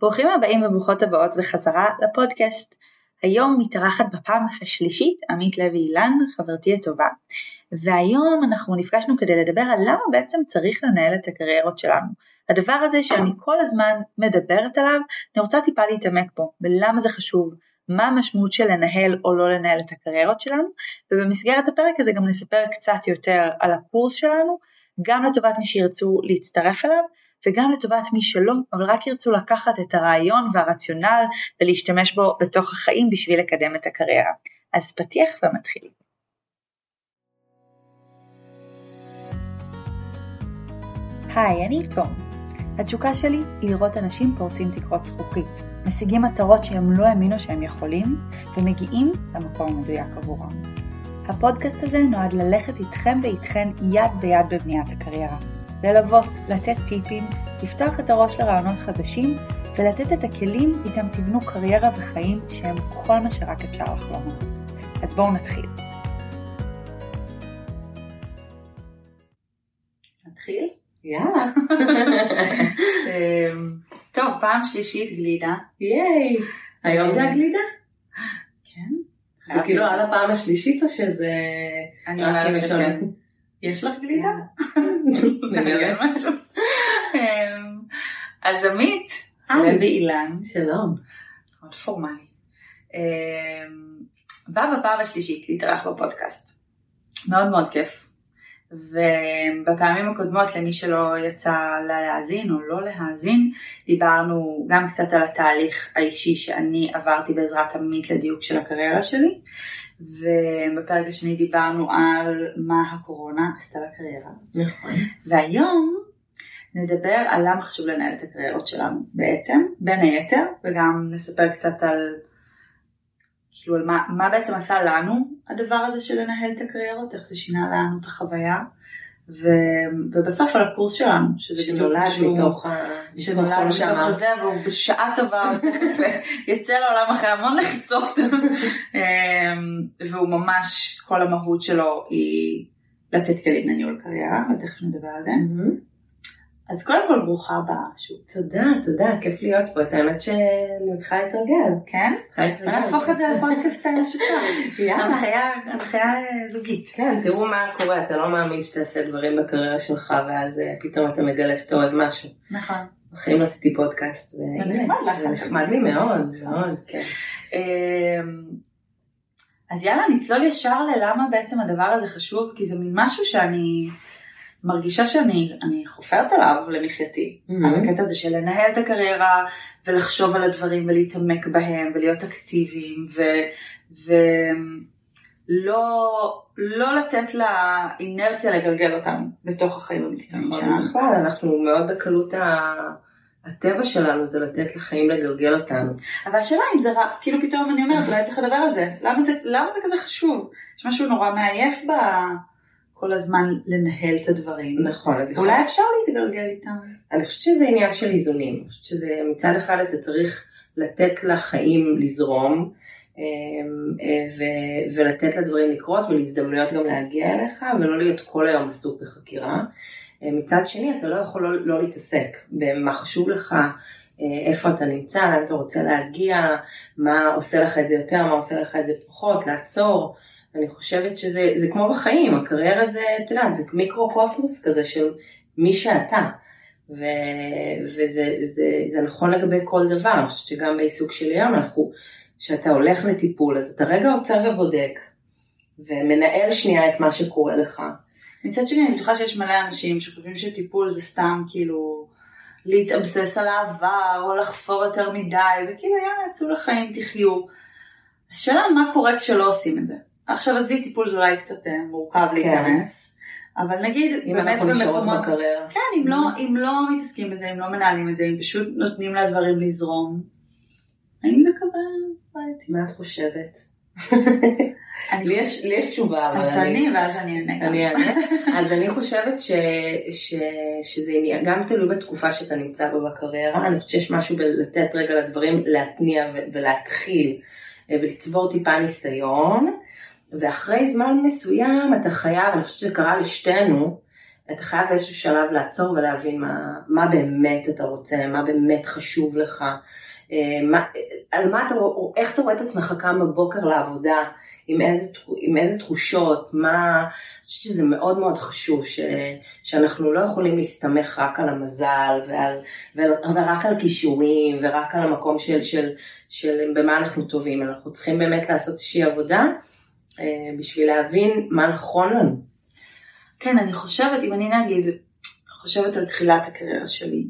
[0.00, 2.74] ברוכים הבאים וברוכות הבאות בחזרה לפודקאסט.
[3.22, 7.06] היום מתארחת בפעם השלישית עמית לוי אילן, חברתי הטובה,
[7.72, 12.06] והיום אנחנו נפגשנו כדי לדבר על למה בעצם צריך לנהל את הקריירות שלנו.
[12.48, 15.00] הדבר הזה שאני כל הזמן מדברת עליו,
[15.36, 17.54] אני רוצה טיפה להתעמק בו, ולמה זה חשוב,
[17.88, 20.68] מה המשמעות של לנהל או לא לנהל את הקריירות שלנו,
[21.12, 24.58] ובמסגרת הפרק הזה גם נספר קצת יותר על הקורס שלנו,
[25.02, 27.04] גם לטובת מי שירצו להצטרף אליו,
[27.46, 31.24] וגם לטובת מי שלא, אבל רק ירצו לקחת את הרעיון והרציונל
[31.60, 34.32] ולהשתמש בו בתוך החיים בשביל לקדם את הקריירה.
[34.72, 35.90] אז פתיח ומתחילים.
[41.34, 42.14] היי, אני תום.
[42.78, 48.16] התשוקה שלי היא לראות אנשים פורצים תקרות זכוכית, משיגים מטרות שהם לא האמינו שהם יכולים,
[48.56, 50.62] ומגיעים למקום המדויק עבורם.
[51.28, 55.55] הפודקאסט הזה נועד ללכת איתכם ואיתכן יד ביד בבניית הקריירה.
[55.82, 57.24] ללוות, לתת טיפים,
[57.62, 59.36] לפתוח את הראש לרעיונות חדשים
[59.78, 64.38] ולתת את הכלים איתם תבנו קריירה וחיים שהם כל מה שרק אפשר לחלום.
[65.02, 65.66] אז בואו נתחיל.
[70.26, 70.68] נתחיל?
[71.04, 71.44] יאללה.
[73.08, 73.72] אמ,
[74.12, 75.54] טוב, פעם שלישית גלידה.
[75.80, 76.36] ייי.
[76.84, 77.58] היום זה הגלידה?
[78.74, 78.94] כן.
[79.54, 81.32] זה כאילו עד הפעם השלישית או שזה...
[82.08, 83.00] אני אומרת שכן.
[83.62, 84.28] יש לך גלידה?
[85.52, 85.64] נראה.
[85.64, 86.32] נראה משהו.
[87.14, 87.80] אמ,
[88.42, 89.26] אז עמית.
[89.50, 90.96] לוי אילן, שלום.
[91.60, 92.26] מאוד פורמלי,
[92.94, 93.00] אמ,
[94.48, 96.62] בא בפעם השלישית להתארח בפודקאסט.
[97.28, 98.06] מאוד מאוד כיף.
[98.72, 103.52] ובפעמים הקודמות למי שלא יצא לה להאזין או לא להאזין,
[103.86, 109.40] דיברנו גם קצת על התהליך האישי שאני עברתי בעזרת עמית לדיוק של הקריירה שלי,
[110.00, 114.30] ובפרק השני דיברנו על מה הקורונה עשתה לקריירה.
[114.54, 114.90] נכון.
[115.26, 115.96] והיום
[116.74, 122.14] נדבר על למה חשוב לנהל את הקריירות שלנו בעצם, בין היתר, וגם נספר קצת על,
[123.50, 125.14] כאילו, על מה, מה בעצם עשה לנו
[125.48, 128.56] הדבר הזה של לנהל את הקריירות, איך זה שינה לנו את החוויה,
[129.28, 129.48] ו,
[130.12, 132.76] ובסוף על הקורס שלנו, שזה שנולד משהו- מתוך ה...
[133.18, 134.10] שנולד מתוך.
[134.18, 135.52] זה והוא בשעה טובה,
[136.48, 138.18] יצא לעולם אחרי המון לחיצות
[138.94, 139.00] אמ,
[140.10, 142.64] והוא ממש, כל המהות שלו היא
[143.12, 145.30] לתת כלים לניהול קריירה, ותכף נדבר על זה.
[145.30, 145.95] מהמם.
[146.68, 148.16] אז קודם כל ברוכה הבאה שוב.
[148.34, 149.82] תודה, תודה, כיף להיות פה.
[149.82, 151.72] את האמת שאני מתחילה להתרגל.
[151.86, 152.12] כן?
[152.64, 154.78] נהפוך את זה לפודקאסט המשותף.
[154.78, 155.04] יאללה.
[155.04, 156.12] הנחיה הנחיה
[156.48, 156.88] זוגית.
[156.94, 161.22] כן, תראו מה קורה, אתה לא מאמין שתעשה דברים בקריירה שלך ואז אה, פתאום אתה
[161.22, 162.30] מגלה שאתה אוהב משהו.
[162.50, 162.76] נכון.
[163.12, 164.34] בחיים לא עשיתי פודקאסט.
[164.34, 165.18] והנה, ונחמד לך.
[165.18, 167.02] זה נחמד לי מאוד, מאוד, כן.
[167.52, 168.44] אמ,
[169.70, 173.88] אז יאללה נצלול ישר ללמה בעצם הדבר הזה חשוב, כי זה מין משהו שאני
[174.66, 177.38] מרגישה שאני אני חופרת עליו למחייתי.
[177.48, 177.52] Mhm.
[177.66, 179.44] על הקטע הזה של לנהל את הקריירה
[179.86, 183.06] ולחשוב על הדברים ולהתעמק בהם ולהיות אקטיביים
[185.48, 185.82] ולא
[186.58, 190.82] לא לתת לאינרציה לגלגל אותנו בתוך החיים המקצועיים נכון, שלנו.
[190.82, 192.72] בכלל, אנחנו מאוד בקלות ה...
[193.46, 195.92] הטבע שלנו זה לתת לחיים לגלגל אותנו.
[196.26, 199.24] אבל השאלה אם זה רע, כאילו פתאום אני אומרת אולי צריך לדבר על זה, למה
[199.24, 200.50] זה, למה זה כזה חשוב?
[200.78, 201.92] יש משהו נורא מעייף ב...
[202.98, 204.82] כל הזמן לנהל את הדברים.
[204.82, 205.48] נכון, אז יכול...
[205.48, 206.76] אולי אפשר להתגלגל איתם.
[207.12, 208.54] אני חושבת שזה עניין של איזונים.
[208.54, 210.46] אני חושבת שזה מצד אחד אתה צריך
[210.76, 212.72] לתת לחיים לזרום,
[213.18, 213.22] אמ,
[214.02, 219.64] אה, ו- ולתת לדברים לקרות ולהזדמנויות גם להגיע אליך, ולא להיות כל היום עסוק בחקירה.
[220.22, 223.54] אה, מצד שני, אתה לא יכול לא, לא להתעסק במה חשוב לך,
[224.20, 226.56] אה, איפה אתה נמצא, לאן אתה רוצה להגיע,
[226.98, 230.16] מה עושה לך את זה יותר, מה עושה לך את זה פחות, לעצור.
[230.58, 235.14] אני חושבת שזה זה כמו בחיים, הקריירה זה, את יודעת, זה מיקרו-קוסמוס כזה של
[235.58, 236.28] מי שאתה.
[236.90, 237.04] ו,
[237.84, 241.92] וזה זה, זה נכון לגבי כל דבר, שגם בעיסוק שלי היום אנחנו,
[242.38, 245.00] כשאתה הולך לטיפול, אז אתה רגע עוצר ובודק,
[245.78, 247.82] ומנהל שנייה את מה שקורה לך.
[248.44, 252.06] מצד שני אני בטוחה שיש מלא אנשים שחושבים שטיפול זה סתם כאילו
[252.66, 257.40] להתאבסס על העבר או לחפור יותר מדי וכאילו יאללה צאו לחיים תחיו.
[258.30, 259.94] השאלה מה קורה כשלא עושים את זה.
[260.26, 263.16] עכשיו עזבי טיפול זה אולי קצת אה, מורכב להיכנס.
[263.58, 265.70] אבל נגיד אם באמת אנחנו נשארות במקומות, בקריירה.
[265.70, 269.14] כן אם לא, אם לא מתעסקים בזה, אם לא מנהלים את זה, אם פשוט נותנים
[269.14, 270.22] לדברים לזרום,
[271.24, 271.78] האם זה כזה
[272.34, 272.72] בעייתי?
[272.72, 273.58] מה את חושבת?
[275.24, 276.54] לי יש, לי יש תשובה, אבל אז אני...
[276.54, 277.58] תעני ואז אני אענה.
[277.58, 277.62] גם.
[277.62, 278.14] אני אענה.
[278.58, 279.52] אז אני חושבת ש,
[280.12, 280.34] ש,
[280.82, 285.14] שזה עניין, גם תלוי בתקופה שאתה נמצא בה בקריירה, אני חושבת שיש משהו בלתת רגע
[285.14, 287.40] לדברים להתניע ולהתחיל
[287.90, 289.76] אה, ולצבור טיפה ניסיון,
[290.32, 294.00] ואחרי זמן מסוים אתה חייב, אני חושבת שזה קרה לשתינו,
[294.52, 299.64] אתה חייב באיזשהו שלב לעצור ולהבין מה, מה באמת אתה רוצה, מה באמת חשוב לך,
[300.32, 300.84] אה, מה,
[301.32, 301.74] על מה אתה,
[302.16, 304.24] איך אתה רואה את עצמך קם בבוקר לעבודה,
[304.68, 309.00] עם איזה, עם איזה תחושות, מה, אני חושבת שזה מאוד מאוד חשוב, ש,
[309.62, 312.58] שאנחנו לא יכולים להסתמך רק על המזל ועל,
[312.94, 315.90] ועל, ורק על כישורים ורק על המקום של, של,
[316.28, 319.46] של במה אנחנו טובים, אנחנו צריכים באמת לעשות איזושהי עבודה
[320.58, 322.42] בשביל להבין מה נכון לנו.
[323.40, 324.94] כן, אני חושבת, אם אני נגיד,
[325.48, 327.24] חושבת על תחילת הקריירה שלי,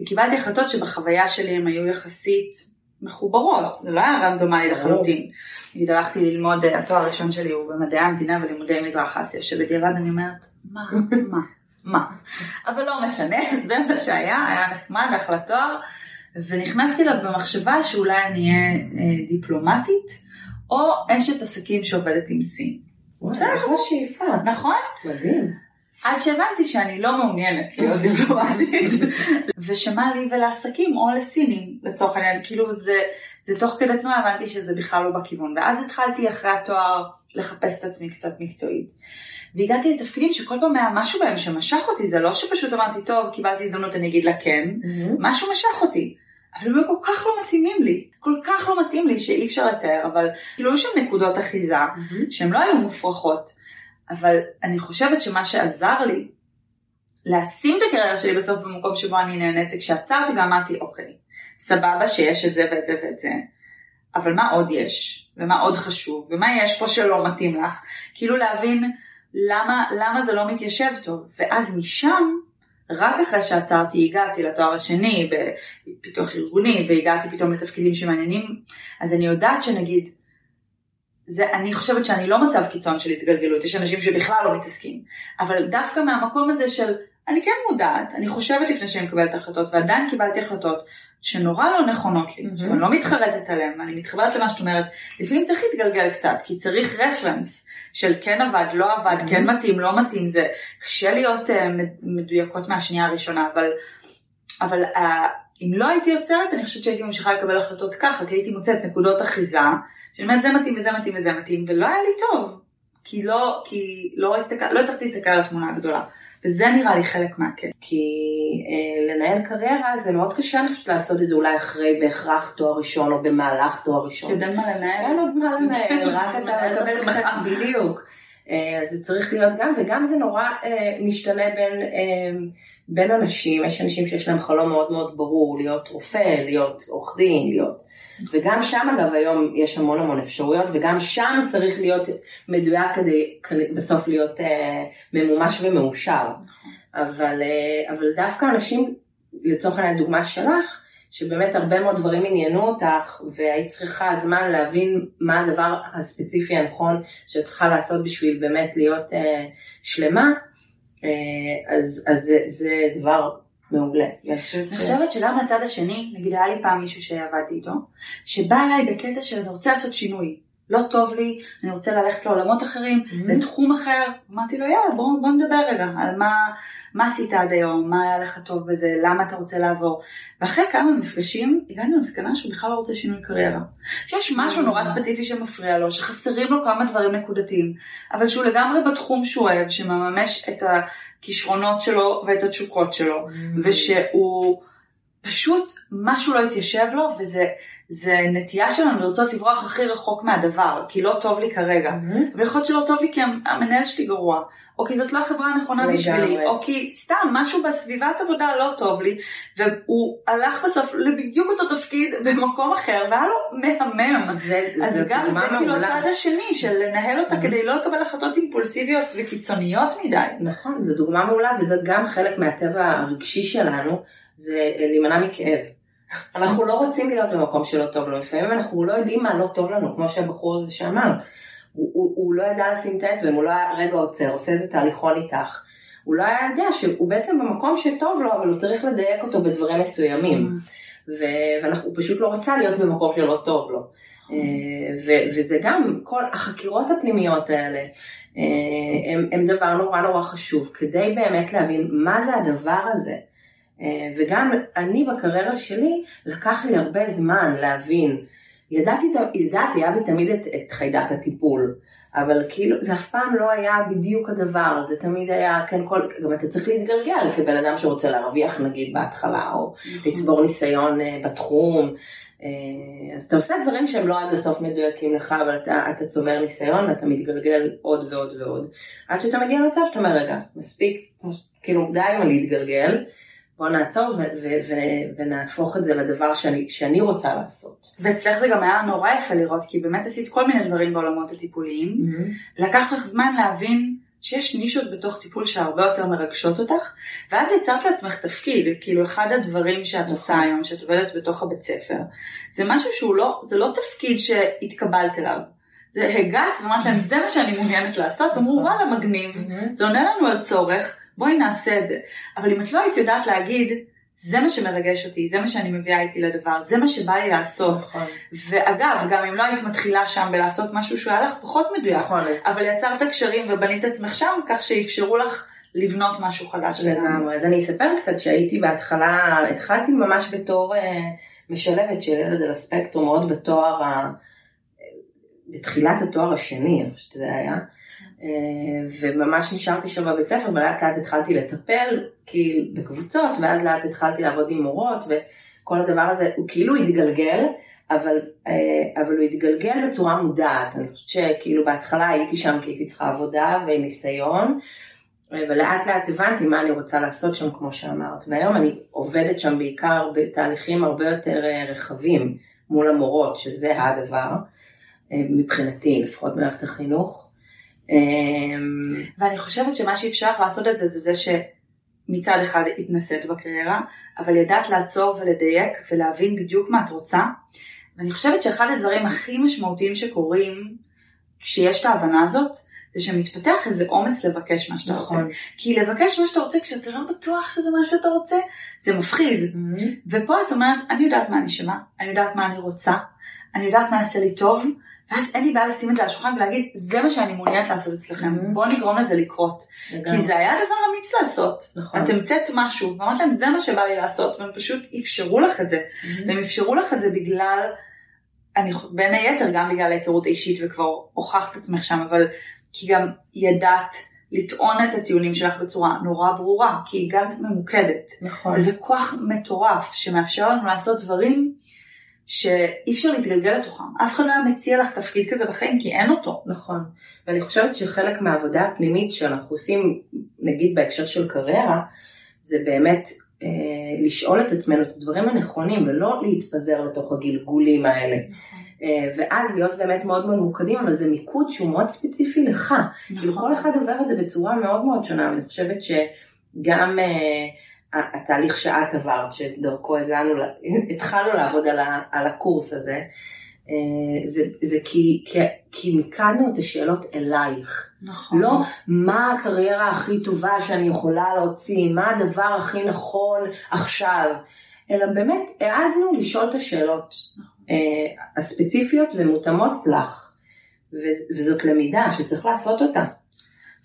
[0.00, 2.52] וקיבלתי החלטות שבחוויה שלי הן היו יחסית
[3.02, 5.30] מחוברות, זה לא היה רנדומלי לחלוטין.
[5.74, 10.10] נגיד הלכתי ללמוד, אה, התואר הראשון שלי הוא במדעי המדינה ולימודי מזרח אסיה, שבדיעבד אני
[10.10, 10.82] אומרת, מה,
[11.30, 11.38] מה,
[11.84, 12.06] מה,
[12.66, 13.36] אבל לא משנה,
[13.68, 15.80] זה מה שהיה, היה נחמד, אחלה תואר,
[16.48, 20.24] ונכנסתי אליו במחשבה שאולי אני אהיה אה, דיפלומטית,
[20.72, 22.78] או אשת עסקים שעובדת עם סין.
[23.22, 24.24] בסדר, אחלה שאיפה.
[24.44, 24.74] נכון?
[25.04, 25.52] מדהים.
[26.04, 28.92] עד שהבנתי שאני לא מעוניינת להיות דיפלומטית,
[29.66, 32.98] ושמה לי ולעסקים או לסינים לצורך העניין, כאילו זה,
[33.44, 37.84] זה תוך כדי תנועה הבנתי שזה בכלל לא בכיוון, ואז התחלתי אחרי התואר לחפש את
[37.84, 38.90] עצמי קצת מקצועית.
[39.54, 43.64] והגעתי לתפקידים שכל פעם היה משהו בהם שמשך אותי, זה לא שפשוט אמרתי, טוב, קיבלתי
[43.64, 45.16] הזדמנות, אני אגיד לה כן, mm-hmm.
[45.18, 46.16] משהו משך אותי.
[46.56, 49.66] אבל הם היו כל כך לא מתאימים לי, כל כך לא מתאים לי שאי אפשר
[49.66, 52.30] לתאר, אבל כאילו היו שם נקודות אחיזה, mm-hmm.
[52.30, 53.52] שהן לא היו מופרכות.
[54.10, 56.28] אבל אני חושבת שמה שעזר לי
[57.26, 61.16] לשים את הקריירה שלי בסוף במקום שבו אני נהנית זה כשעצרתי ואמרתי אוקיי,
[61.58, 63.32] סבבה שיש את זה ואת זה ואת זה,
[64.14, 65.28] אבל מה עוד יש?
[65.36, 66.28] ומה עוד חשוב?
[66.30, 67.82] ומה יש פה שלא מתאים לך?
[68.14, 68.92] כאילו להבין
[69.34, 71.28] למה, למה זה לא מתיישב טוב.
[71.38, 72.34] ואז משם,
[72.98, 75.30] רק אחרי שעצרתי הגעתי לתואר השני
[75.86, 78.60] בפיתוח ארגוני והגעתי פתאום לתפקידים שמעניינים,
[79.00, 80.08] אז אני יודעת שנגיד
[81.26, 85.02] זה, אני חושבת שאני לא מצב קיצון של התגלגלות, יש אנשים שבכלל לא מתעסקים,
[85.40, 86.94] אבל דווקא מהמקום הזה של
[87.28, 90.84] אני כן מודעת, אני חושבת לפני שאני מקבלת החלטות, ועדיין קיבלתי החלטות
[91.22, 92.64] שנורא לא נכונות לי, mm-hmm.
[92.64, 94.84] אני לא מתחרטת עליהן, אני מתחברת למה שאת אומרת,
[95.20, 99.30] לפעמים צריך להתגלגל קצת, כי צריך רפרנס של כן עבד, לא עבד, mm-hmm.
[99.30, 100.46] כן מתאים, לא מתאים, זה
[100.84, 101.52] קשה להיות uh,
[102.02, 103.70] מדויקות מהשנייה הראשונה, אבל,
[104.60, 104.98] אבל uh,
[105.62, 109.22] אם לא הייתי עוצרת, אני חושבת שהייתי ממשיכה לקבל החלטות ככה, כי הייתי מוצאת נקודות
[109.22, 109.58] אחיזה.
[110.14, 112.60] שאני אומרת זה מתאים וזה מתאים וזה מתאים, ולא היה לי טוב,
[113.04, 116.02] כי לא, כי לא, הסתכל, לא הצלחתי להסתכל על התמונה הגדולה.
[116.44, 117.70] וזה נראה לי חלק מהכיף.
[117.80, 118.04] כי
[118.68, 122.78] אה, לנהל קריירה זה מאוד קשה אני חושבת לעשות את זה אולי אחרי בהכרח תואר
[122.78, 124.28] ראשון או במהלך תואר ראשון.
[124.28, 125.04] כי יודע מה לנהל?
[125.04, 128.02] אין עוד מה לנהל, רק אתה מקבל קצת בדיוק.
[128.50, 132.38] אה, אז זה צריך להיות גם, וגם זה נורא אה, משתנה בין, אה,
[132.88, 137.48] בין אנשים, יש אנשים שיש להם חלום מאוד מאוד ברור, להיות רופא, להיות עורך דין,
[137.48, 137.82] להיות
[138.32, 142.08] וגם שם אגב היום יש המון המון אפשרויות וגם שם צריך להיות
[142.48, 143.38] מדויק כדי,
[143.74, 146.26] בסוף להיות אה, ממומש ומאושר.
[146.94, 148.94] אבל, אה, אבל דווקא אנשים,
[149.42, 155.40] לצורך העניין דוגמה שלך, שבאמת הרבה מאוד דברים עניינו אותך והיית צריכה זמן להבין מה
[155.40, 159.44] הדבר הספציפי הנכון שאת צריכה לעשות בשביל באמת להיות אה,
[159.82, 160.32] שלמה,
[161.04, 163.30] אה, אז, אז זה, זה דבר
[163.72, 164.06] מעולה.
[164.54, 167.72] אני חושבת שגם לצד השני, נגיד היה לי פעם מישהו שעבדתי איתו,
[168.24, 170.36] שבא אליי בקטע של אני רוצה לעשות שינוי.
[170.70, 173.32] לא טוב לי, אני רוצה ללכת לעולמות אחרים, mm-hmm.
[173.32, 174.04] לתחום אחר.
[174.32, 176.32] אמרתי לו יאללה בוא, בוא נדבר רגע על מה,
[176.94, 180.02] מה עשית עד היום, מה היה לך טוב בזה, למה אתה רוצה לעבור.
[180.40, 183.60] ואחרי כמה מפגשים הגענו למסקנה שהוא בכלל לא רוצה שינוי קריירה.
[184.06, 187.74] שיש משהו נורא ספציפי שמפריע לו, שחסרים לו כמה דברים נקודתיים,
[188.12, 190.80] אבל שהוא לגמרי בתחום שהוא אוהב, שמממש את ה...
[191.22, 193.60] הכישרונות שלו ואת התשוקות שלו, mm-hmm.
[193.64, 194.62] ושהוא
[195.20, 197.46] פשוט משהו לא התיישב לו, וזה
[197.94, 201.90] זה נטייה שלנו לרצות לברוח הכי רחוק מהדבר, כי לא טוב לי כרגע.
[201.90, 202.38] Mm-hmm.
[202.38, 204.42] ויכול להיות שלא טוב לי כי המנהל שלי גרוע,
[204.78, 209.02] או כי זאת לא החברה הנכונה בשבילי, או כי סתם משהו בסביבת עבודה לא טוב
[209.02, 209.18] לי,
[209.56, 213.58] והוא הלך בסוף לבדיוק אותו תפקיד במקום אחר, והיה לו
[213.94, 214.34] מהמם.
[214.34, 217.42] זה, אז זה גם זה כאילו הצד השני, של לנהל אותה mm-hmm.
[217.42, 220.16] כדי לא לקבל החלטות אימפולסיביות וקיצוניות מדי.
[220.40, 224.02] נכון, זו דוגמה מעולה, וזה גם חלק מהטבע הרגשי שלנו,
[224.36, 225.81] זה להימנע מכאב.
[226.36, 229.70] אנחנו לא רוצים להיות במקום שלא טוב לנו, לפעמים אנחנו לא יודעים מה לא טוב
[229.70, 231.12] לנו, כמו שהבחור הזה שאמר.
[231.72, 234.68] הוא, הוא, הוא לא ידע לשים את האצבע, הוא לא היה רגע עוצר, עושה איזה
[234.68, 235.62] תהליכון איתך.
[236.04, 239.80] הוא לא היה יודע שהוא בעצם במקום שטוב לו, אבל הוא צריך לדייק אותו בדברים
[239.80, 240.58] מסוימים.
[240.58, 241.12] Mm.
[241.12, 243.86] והוא פשוט לא רצה להיות במקום שלא טוב לו.
[244.28, 244.32] Mm.
[245.06, 247.78] ו- וזה גם, כל החקירות הפנימיות האלה,
[248.36, 253.16] אה, הם, הם דבר נורא נורא חשוב, כדי באמת להבין מה זה הדבר הזה.
[253.82, 258.20] אה, וגם אני בקריירה שלי, לקח לי הרבה זמן להבין.
[258.70, 261.74] ידעתי, ידעתי, היה בי תמיד את, את חיידק הטיפול,
[262.14, 266.32] אבל כאילו זה אף פעם לא היה בדיוק הדבר, זה תמיד היה, כן, כל, גם
[266.32, 270.12] אתה צריך להתגלגל כבן אדם שרוצה להרוויח נגיד בהתחלה, או נכון.
[270.12, 271.94] לצבור ניסיון אה, בתחום,
[272.42, 276.40] אה, אז אתה עושה דברים שהם לא עד הסוף מדויקים לך, אבל אתה, אתה צובר
[276.40, 278.70] ניסיון ואתה מתגלגל עוד ועוד ועוד,
[279.08, 281.10] עד שאתה מגיע למצב שאתה אומר, רגע, מספיק,
[281.62, 283.04] כאילו די עם להתגלגל,
[283.62, 287.86] בוא נעצור ו- ו- ו- ונהפוך את זה לדבר שאני, שאני רוצה לעשות.
[288.00, 291.96] ואצלך זה גם היה נורא יפה לראות, כי באמת עשית כל מיני דברים בעולמות הטיפוליים,
[292.58, 296.92] ולקח לך זמן להבין שיש נישות בתוך טיפול שהרבה יותר מרגשות אותך,
[297.32, 301.98] ואז יצרת לעצמך תפקיד, כאילו אחד הדברים שאת עושה היום, שאת עובדת בתוך הבית ספר,
[302.50, 305.38] זה משהו שהוא לא, זה לא תפקיד שהתקבלת אליו.
[305.92, 310.26] זה הגעת ואמרת להם, זה מה שאני מעוניינת לעשות, ואמרו וואלה מגניב, זה עונה לנו
[310.26, 311.98] על צורך, בואי נעשה את זה.
[312.36, 313.78] אבל אם את לא היית יודעת להגיד,
[314.16, 317.78] זה מה שמרגש אותי, זה מה שאני מביאה איתי לדבר, זה מה שבא לי לעשות.
[317.78, 318.06] נכון.
[318.48, 322.24] ואגב, גם אם לא היית מתחילה שם בלעשות משהו שהוא היה לך פחות מדויק, נכון,
[322.44, 327.36] אבל יצרת קשרים ובנית עצמך שם, כך שאפשרו לך לבנות משהו חדש לגמרי.
[327.36, 331.00] אז אני אספר קצת שהייתי בהתחלה, התחלתי ממש בתור אה,
[331.50, 334.10] משלבת של ילד על הספקטרום, מאוד בתואר, ה...
[335.48, 337.56] בתחילת התואר השני, אני חושבת שזה היה.
[338.22, 338.28] אה,
[339.00, 344.46] וממש נשארתי שם בבית ספר, ולאט לאט התחלתי לטפל, כאילו, בקבוצות, ואז לאט התחלתי לעבוד
[344.50, 347.44] עם מורות, וכל הדבר הזה, הוא כאילו התגלגל,
[347.90, 350.76] אבל, אה, אבל הוא התגלגל בצורה מודעת.
[350.76, 354.58] אני חושבת שכאילו בהתחלה הייתי שם כי הייתי צריכה עבודה וניסיון,
[355.32, 358.24] ולאט לאט הבנתי מה אני רוצה לעשות שם, כמו שאמרת.
[358.28, 362.36] והיום אני עובדת שם בעיקר בתהליכים הרבה יותר אה, רחבים
[362.70, 364.30] מול המורות, שזה הדבר,
[365.12, 367.21] אה, מבחינתי, לפחות במערכת החינוך.
[367.90, 367.96] אה,
[369.18, 373.80] ואני חושבת שמה שאפשר לעשות את זה, זה זה שמצד אחד התנסית בקריירה,
[374.18, 377.22] אבל ידעת לעצור ולדייק ולהבין בדיוק מה את רוצה.
[377.96, 380.76] ואני חושבת שאחד הדברים הכי משמעותיים שקורים
[381.40, 382.52] כשיש את ההבנה הזאת,
[382.94, 385.14] זה שמתפתח איזה אומץ לבקש מה שאתה רוצה.
[385.14, 385.28] נכון.
[385.56, 388.36] כי לבקש מה שאתה רוצה כשאתה לא בטוח שזה מה שאתה רוצה,
[388.78, 389.56] זה מפחיד.
[390.06, 392.94] ופה את אומרת, אני יודעת מה אני שמה, אני יודעת מה אני רוצה,
[393.54, 394.64] אני יודעת מה יעשה לי טוב,
[395.12, 397.94] ואז אין לי בעיה לשים את זה על השולחן ולהגיד, זה מה שאני מעוניינת לעשות
[397.94, 398.52] אצלכם, Mhm.
[398.54, 399.64] בואו נגרום לזה לקרות.
[399.92, 400.10] לגמרי.
[400.18, 401.62] כי זה היה דבר אמיץ לעשות.
[401.76, 402.02] נכון.
[402.02, 405.68] את המצאת משהו, ואמרת להם, זה מה שבא לי לעשות, והם פשוט אפשרו לך את
[405.70, 405.82] זה.
[406.26, 407.60] והם אפשרו לך את זה בגלל,
[408.56, 412.26] אני, בין היתר גם בגלל ההיכרות האישית וכבר הוכחת עצמך שם, אבל
[412.72, 413.96] כי גם ידעת
[414.32, 418.10] לטעון את הטיעונים שלך בצורה נורא ברורה, כי הגעת ממוקדת.
[418.22, 418.52] נכון.
[418.56, 421.54] וזה כוח מטורף שמאפשר לנו לעשות דברים
[422.26, 423.84] שאי אפשר להתגלגל לתוכם.
[424.04, 426.42] אף אחד לא היה מציע לך תפקיד כזה בחיים כי אין אותו.
[426.46, 426.84] נכון.
[427.26, 430.00] ואני חושבת שחלק מהעבודה הפנימית שאנחנו עושים,
[430.38, 431.80] נגיד בהקשר של קריירה,
[432.42, 433.08] זה באמת
[433.42, 433.48] אה,
[434.06, 438.16] לשאול את עצמנו את הדברים הנכונים ולא להתפזר לתוך הגלגולים האלה.
[438.82, 442.74] אה, ואז להיות באמת מאוד מאוד ממוקדים, אבל זה מיקוד שהוא מאוד ספציפי לך.
[443.06, 447.48] כאילו כל אחד עובר את זה בצורה מאוד מאוד שונה, ואני חושבת שגם אה, ה-
[447.92, 450.30] התהליך שאת עברת, שדרכו הגענו,
[450.90, 453.02] התחלנו לעבוד על, ה, על הקורס הזה,
[453.70, 455.38] אה, זה, זה כי, כי,
[455.72, 457.90] כי מיקדנו את השאלות אלייך.
[458.02, 458.40] נכון.
[458.40, 458.50] לא
[458.88, 464.34] מה הקריירה הכי טובה שאני יכולה להוציא, מה הדבר הכי נכון עכשיו,
[464.90, 467.14] אלא באמת העזנו לשאול את השאלות
[467.70, 470.32] אה, הספציפיות ומותאמות לך.
[471.36, 473.04] וזאת למידה שצריך לעשות אותה.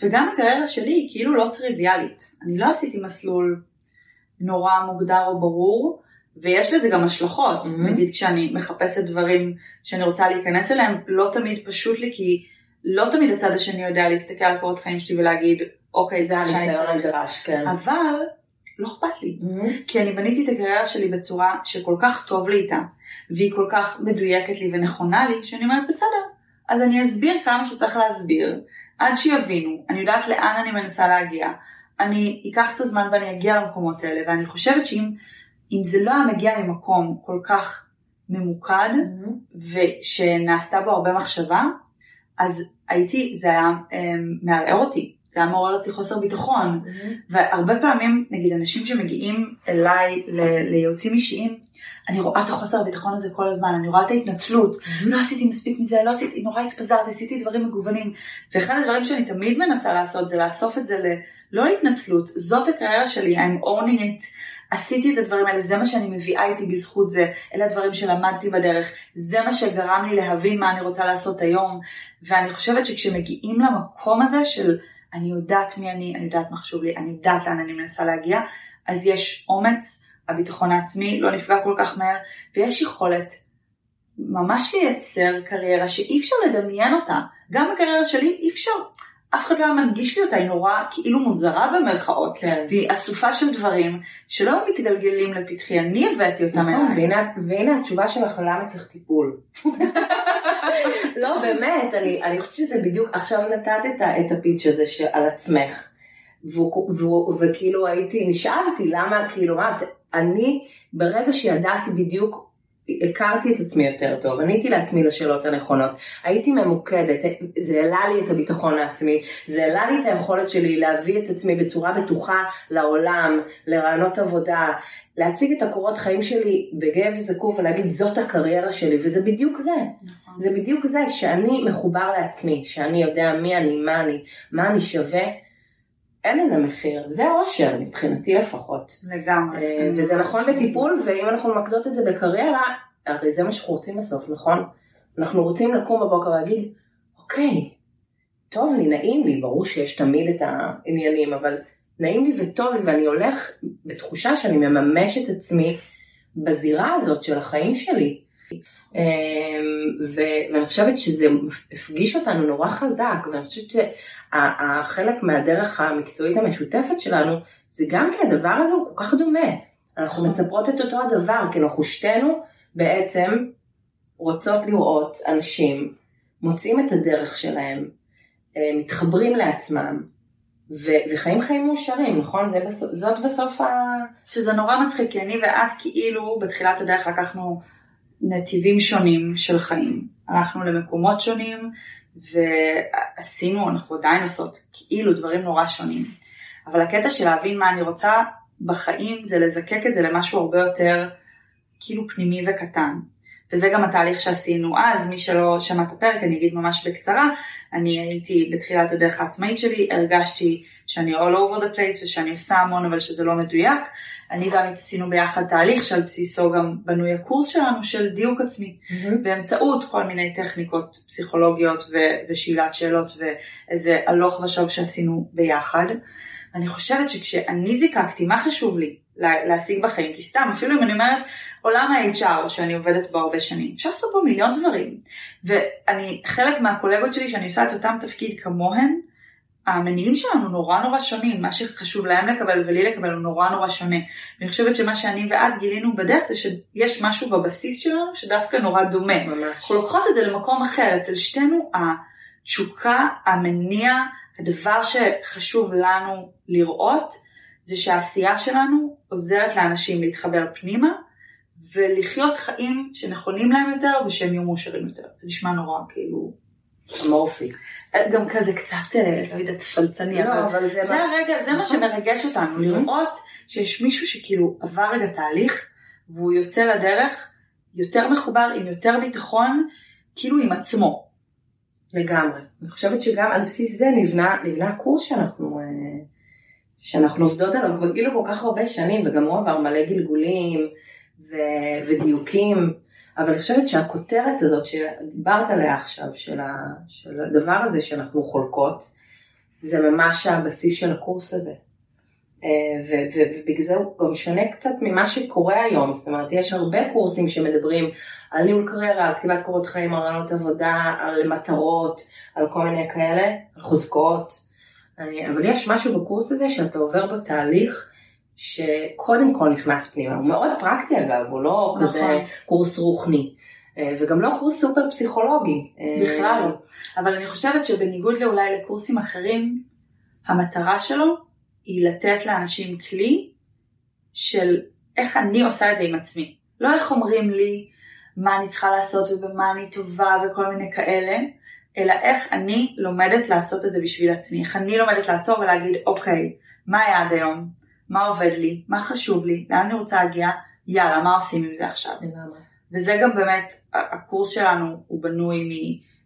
[0.02, 2.36] וגם הקריירה שלי היא כאילו לא טריוויאלית.
[2.42, 3.62] אני לא עשיתי מסלול
[4.40, 6.02] נורא מוגדר או ברור,
[6.42, 7.66] ויש לזה גם השלכות.
[7.66, 7.70] Mhm.
[7.80, 12.46] נגיד כשאני מחפשת דברים שאני רוצה להיכנס אליהם, לא תמיד פשוט לי, כי
[12.84, 15.62] לא תמיד הצד השני יודע להסתכל על קורות חיים שלי ולהגיד,
[15.94, 16.88] אוקיי, זה הניסיון.
[16.88, 17.68] הנדרש, כן.
[17.68, 18.16] אבל
[18.80, 19.38] לא אכפת לי.
[19.42, 19.72] Mhm.
[19.88, 22.80] כי אני בניתי את הקריירה שלי בצורה שכל כך טוב לי איתה,
[23.30, 26.24] והיא כל כך מדויקת לי ונכונה לי, שאני אומרת בסדר,
[26.70, 28.62] אז אני אסביר כמה שצריך להסביר,
[29.00, 31.48] עד שיבינו, אני יודעת לאן אני מנסה להגיע,
[32.00, 35.12] אני אקח את הזמן ואני אגיע למקומות האלה, ואני חושבת שאם
[35.72, 37.88] אם זה לא היה מגיע ממקום כל כך
[38.30, 38.90] ממוקד,
[39.56, 41.64] ושנעשתה בו הרבה מחשבה,
[42.38, 46.82] אז הייתי, זה היה אמ, מערער אותי, זה היה מעורר אצלי חוסר ביטחון,
[47.30, 51.58] והרבה פעמים, נגיד, אנשים שמגיעים אליי ל- לייעוצים אישיים,
[52.10, 55.80] אני רואה את החוסר הביטחון הזה כל הזמן, אני רואה את ההתנצלות, לא עשיתי מספיק
[55.80, 58.14] מזה, לא עשיתי, נורא התפזרתי, עשיתי דברים מגוונים.
[58.56, 61.06] ואחד הדברים שאני תמיד מנסה לעשות זה לאסוף את זה ל...
[61.52, 64.26] לא להתנצלות, זאת הקריירה שלי, I'm owning it,
[64.72, 68.92] עשיתי את הדברים האלה, זה מה שאני מביאה איתי בזכות זה, אלה הדברים שלמדתי בדרך,
[69.14, 71.80] זה מה שגרם לי להבין מה אני רוצה לעשות היום,
[72.24, 74.78] ואני חושבת שכשמגיעים למקום הזה של
[75.14, 78.42] אני יודעת מי אני, אני יודעת מה חשוב לי, אני יודעת לאן אני מנסה להגיע,
[78.88, 82.18] אז יש אומץ, הביטחון העצמי לא נפגע כל כך מהר,
[82.56, 83.34] ויש יכולת
[84.18, 87.20] ממש לייצר קריירה שאי אפשר לדמיין אותה.
[87.52, 88.72] גם בקריירה שלי אי אפשר,
[89.36, 92.38] אף אחד לא היה מנגיש לי אותה, היא נורא כאילו מוזרה במרכאות.
[92.38, 92.66] כן.
[92.70, 97.02] והיא אסופה של דברים שלא מתגלגלים לפתחי, אני הבאתי אותם נכון, אליי.
[97.04, 99.38] והנה, והנה התשובה שלך למה צריך טיפול.
[101.22, 105.90] לא, באמת, אני, אני חושבת שזה בדיוק, עכשיו נתת את, את הפיץ' הזה על עצמך.
[107.40, 112.47] וכאילו הייתי, נשאבתי, למה, כאילו, מה, את- אני, ברגע שידעתי בדיוק,
[113.10, 115.92] הכרתי את עצמי יותר טוב, עניתי לעצמי לשאלות הנכונות,
[116.24, 117.20] הייתי ממוקדת,
[117.60, 121.56] זה העלה לי את הביטחון העצמי, זה העלה לי את היכולת שלי להביא את עצמי
[121.56, 124.68] בצורה בטוחה לעולם, לרעיונות עבודה,
[125.18, 129.72] להציג את הקורות חיים שלי בגב זקוף ולהגיד זאת הקריירה שלי, וזה בדיוק זה.
[130.04, 130.34] נכון.
[130.42, 135.24] זה בדיוק זה, שאני מחובר לעצמי, שאני יודע מי אני, מה אני, מה אני שווה,
[136.28, 138.92] אין לזה מחיר, זה אושר מבחינתי לפחות.
[139.04, 139.58] לגמרי.
[139.58, 142.64] אה, וזה נכון בטיפול, ואם אנחנו ממקדות את זה בקריירה,
[143.08, 144.64] הרי זה מה שאנחנו רוצים בסוף, נכון?
[145.18, 146.74] אנחנו רוצים לקום בבוקר ולהגיד,
[147.20, 147.70] אוקיי,
[148.50, 151.58] טוב לי, נעים לי, ברור שיש תמיד את העניינים, אבל
[152.00, 153.52] נעים לי וטוב לי, ואני הולך
[153.86, 155.78] בתחושה שאני מממש את עצמי
[156.36, 158.22] בזירה הזאת של החיים שלי.
[158.96, 159.02] אמ,
[160.16, 161.28] ו- ואני חושבת שזה
[161.72, 168.50] הפגיש אותנו נורא חזק, ואני חושבת שהחלק מהדרך המקצועית המשותפת שלנו, זה גם כי הדבר
[168.50, 169.50] הזה הוא כל כך דומה.
[169.98, 172.44] אנחנו מספרות את אותו הדבר, כי אנחנו שתינו
[172.76, 173.46] בעצם
[174.18, 175.94] רוצות לראות אנשים
[176.42, 177.90] מוצאים את הדרך שלהם,
[178.58, 180.04] אה, מתחברים לעצמם,
[180.72, 182.50] ו- וחיים חיים מאושרים, נכון?
[182.50, 183.66] זה בסוף, זאת בסוף ה...
[184.26, 187.62] שזה נורא מצחיק, כי אני ואת כאילו בתחילת הדרך לקחנו
[188.22, 190.08] נתיבים שונים של חיים.
[190.28, 191.72] הלכנו למקומות שונים
[192.16, 196.06] ועשינו, אנחנו עדיין עושות כאילו דברים נורא שונים.
[196.68, 198.24] אבל הקטע של להבין מה אני רוצה
[198.62, 201.10] בחיים זה לזקק את זה למשהו הרבה יותר
[201.80, 203.00] כאילו פנימי וקטן.
[203.54, 207.30] וזה גם התהליך שעשינו אז, מי שלא שמע את הפרק אני אגיד ממש בקצרה,
[207.74, 212.86] אני הייתי בתחילת הדרך העצמאית שלי, הרגשתי שאני all over the place ושאני עושה המון
[212.86, 213.82] אבל שזה לא מדויק.
[214.32, 218.78] אני גם עשינו ביחד תהליך שעל בסיסו גם בנוי הקורס שלנו של דיוק עצמי,
[219.24, 225.86] באמצעות כל מיני טכניקות פסיכולוגיות ו- ושאלת שאלות ואיזה הלוך ושוב שעשינו ביחד.
[226.56, 230.94] אני חושבת שכשאני זיקקתי מה חשוב לי לה- להשיג בחיים, כי סתם אפילו אם אני
[230.94, 231.24] אומרת
[231.62, 234.98] עולם ה-HR שאני עובדת בו הרבה שנים, אפשר לעשות בו מיליון דברים.
[235.44, 239.00] ואני, חלק מהקולגות שלי שאני עושה את אותם תפקיד כמוהן,
[239.68, 243.96] המניעים שלנו נורא נורא שונים, מה שחשוב להם לקבל ולי לקבל הוא נורא נורא שונה.
[244.42, 249.24] אני חושבת שמה שאני ואת גילינו בדרך זה שיש משהו בבסיס שלנו שדווקא נורא דומה.
[249.24, 249.56] ממש.
[249.56, 253.96] אנחנו לוקחות את זה למקום אחר, אצל שתינו התשוקה, המניע,
[254.40, 257.14] הדבר שחשוב לנו לראות,
[257.64, 260.90] זה שהעשייה שלנו עוזרת לאנשים להתחבר פנימה
[261.76, 265.04] ולחיות חיים שנכונים להם יותר ושהם יהיו מאושרים יותר.
[265.16, 266.34] זה נשמע נורא כאילו,
[267.06, 267.50] אמורפי.
[268.12, 270.86] גם כזה קצת, אה, לא יודעת, פלצני, לא, אבל זה...
[270.86, 271.66] זה הרגע, זה מה.
[271.66, 272.60] שמרגש אותנו.
[272.60, 275.70] לראות שיש מישהו שכאילו עבר רגע תהליך
[276.10, 277.30] והוא יוצא לדרך
[277.76, 279.68] יותר מחובר, עם יותר ביטחון,
[280.16, 281.08] כאילו עם עצמו.
[281.94, 282.42] לגמרי.
[282.62, 285.66] אני חושבת שגם על בסיס זה נבנה, נבנה הקורס שאנחנו, אה,
[286.80, 290.68] שאנחנו עובדות עליו כבר כאילו כל כך הרבה שנים, וגם הוא עבר מלא גלגולים
[291.20, 291.36] ו,
[291.88, 292.74] ודיוקים,
[293.18, 296.40] אבל אני חושבת שהכותרת הזאת שדיברת עליה עכשיו, של,
[297.22, 298.84] הדבר הזה שאנחנו חולקות,
[299.62, 301.54] זה ממש הבסיס של הקורס הזה.
[302.44, 302.50] אה,
[303.16, 307.90] ובגלל זה הוא גם שונה קצת ממה שקורה היום, זאת אומרת יש הרבה קורסים שמדברים
[308.32, 312.02] על ניהול קריירה, על כתיבת קורות חיים, על רעיונות עבודה, על מטרות,
[312.36, 314.42] על כל מיני כאלה, על חוזקות,
[315.00, 317.92] אה, אבל יש משהו בקורס הזה שאתה עובר בו תהליך
[318.38, 321.88] שקודם כל נכנס פנימה, הוא מאוד פרקטי אגב, הוא לא נכון.
[321.88, 323.34] כזה קורס רוחני,
[323.78, 325.72] אה, וגם לא קורס סופר פסיכולוגי.
[325.80, 326.56] אה, בכלל לא.
[326.98, 329.64] אבל אני חושבת שבניגוד לאולי לקורסים אחרים,
[330.28, 331.18] המטרה שלו
[331.66, 333.30] היא לתת לאנשים כלי
[334.14, 334.58] של
[334.98, 336.36] איך אני עושה את זה עם עצמי.
[336.62, 337.70] לא איך אומרים לי
[338.18, 341.18] מה אני צריכה לעשות ובמה אני טובה וכל מיני כאלה,
[341.78, 344.44] אלא איך אני לומדת לעשות את זה בשביל עצמי.
[344.44, 346.36] איך אני לומדת לעצור ולהגיד, אוקיי,
[346.68, 347.50] מה היה עד היום?
[347.90, 348.62] מה עובד לי?
[348.68, 349.46] מה חשוב לי?
[349.50, 350.30] לאן אני רוצה להגיע?
[350.68, 351.94] יאללה, מה עושים עם זה עכשיו?
[352.02, 352.40] לגמרי.
[352.72, 355.50] וזה גם באמת, הקורס שלנו הוא בנוי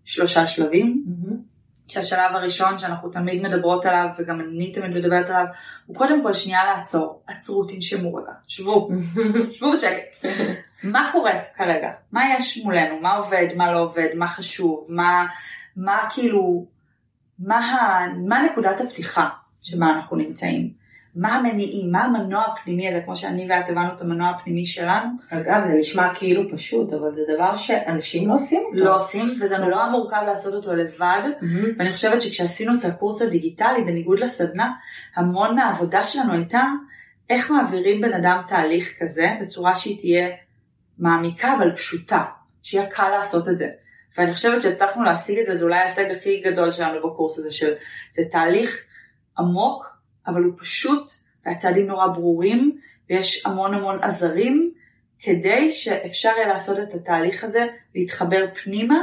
[0.06, 1.04] משלושה שלבים.
[1.92, 5.46] שהשלב הראשון שאנחנו תמיד מדברות עליו, וגם אני תמיד מדברת עליו,
[5.86, 7.24] הוא קודם כל שנייה לעצור.
[7.28, 8.90] עצרו, תנשמו רגע, שבו,
[9.50, 10.26] שבו בשקט.
[10.84, 11.92] מה קורה כרגע?
[12.12, 13.00] מה יש מולנו?
[13.00, 13.48] מה עובד?
[13.56, 14.08] מה לא עובד?
[14.16, 14.86] מה חשוב?
[14.90, 15.26] מה,
[15.76, 16.66] מה כאילו,
[17.40, 19.30] מה, ה, מה נקודת הפתיחה
[19.62, 20.81] שבה אנחנו נמצאים?
[21.16, 25.10] מה המניעים, מה המנוע הפנימי הזה, כמו שאני ואת הבנו את המנוע הפנימי שלנו.
[25.30, 28.78] אגב, זה נשמע כאילו פשוט, אבל זה דבר שאנשים לא עושים אותו.
[28.78, 31.70] לא עושים, וזה נורא מורכב לעשות אותו לבד, מהמם.
[31.80, 34.72] ואני חושבת שכשעשינו את הקורס הדיגיטלי, בניגוד לסדנה,
[35.16, 36.64] המון מהעבודה שלנו הייתה
[37.30, 40.30] איך מעבירים בן אדם תהליך כזה, בצורה שהיא תהיה
[41.00, 42.24] מעמיקה אבל פשוטה,
[42.64, 43.70] שיהיה קל לעשות את זה.
[44.18, 47.74] ואני חושבת שהצלחנו להשיג את זה, זה אולי ההישג הכי גדול שלנו בקורס הזה, של
[48.12, 48.86] זה תהליך
[49.38, 51.12] עמוק, אבל הוא פשוט,
[51.46, 52.78] והצעדים נורא ברורים,
[53.10, 54.72] ויש המון המון עזרים,
[55.20, 59.00] כדי שאפשר יהיה לעשות את התהליך הזה, להתחבר פנימה,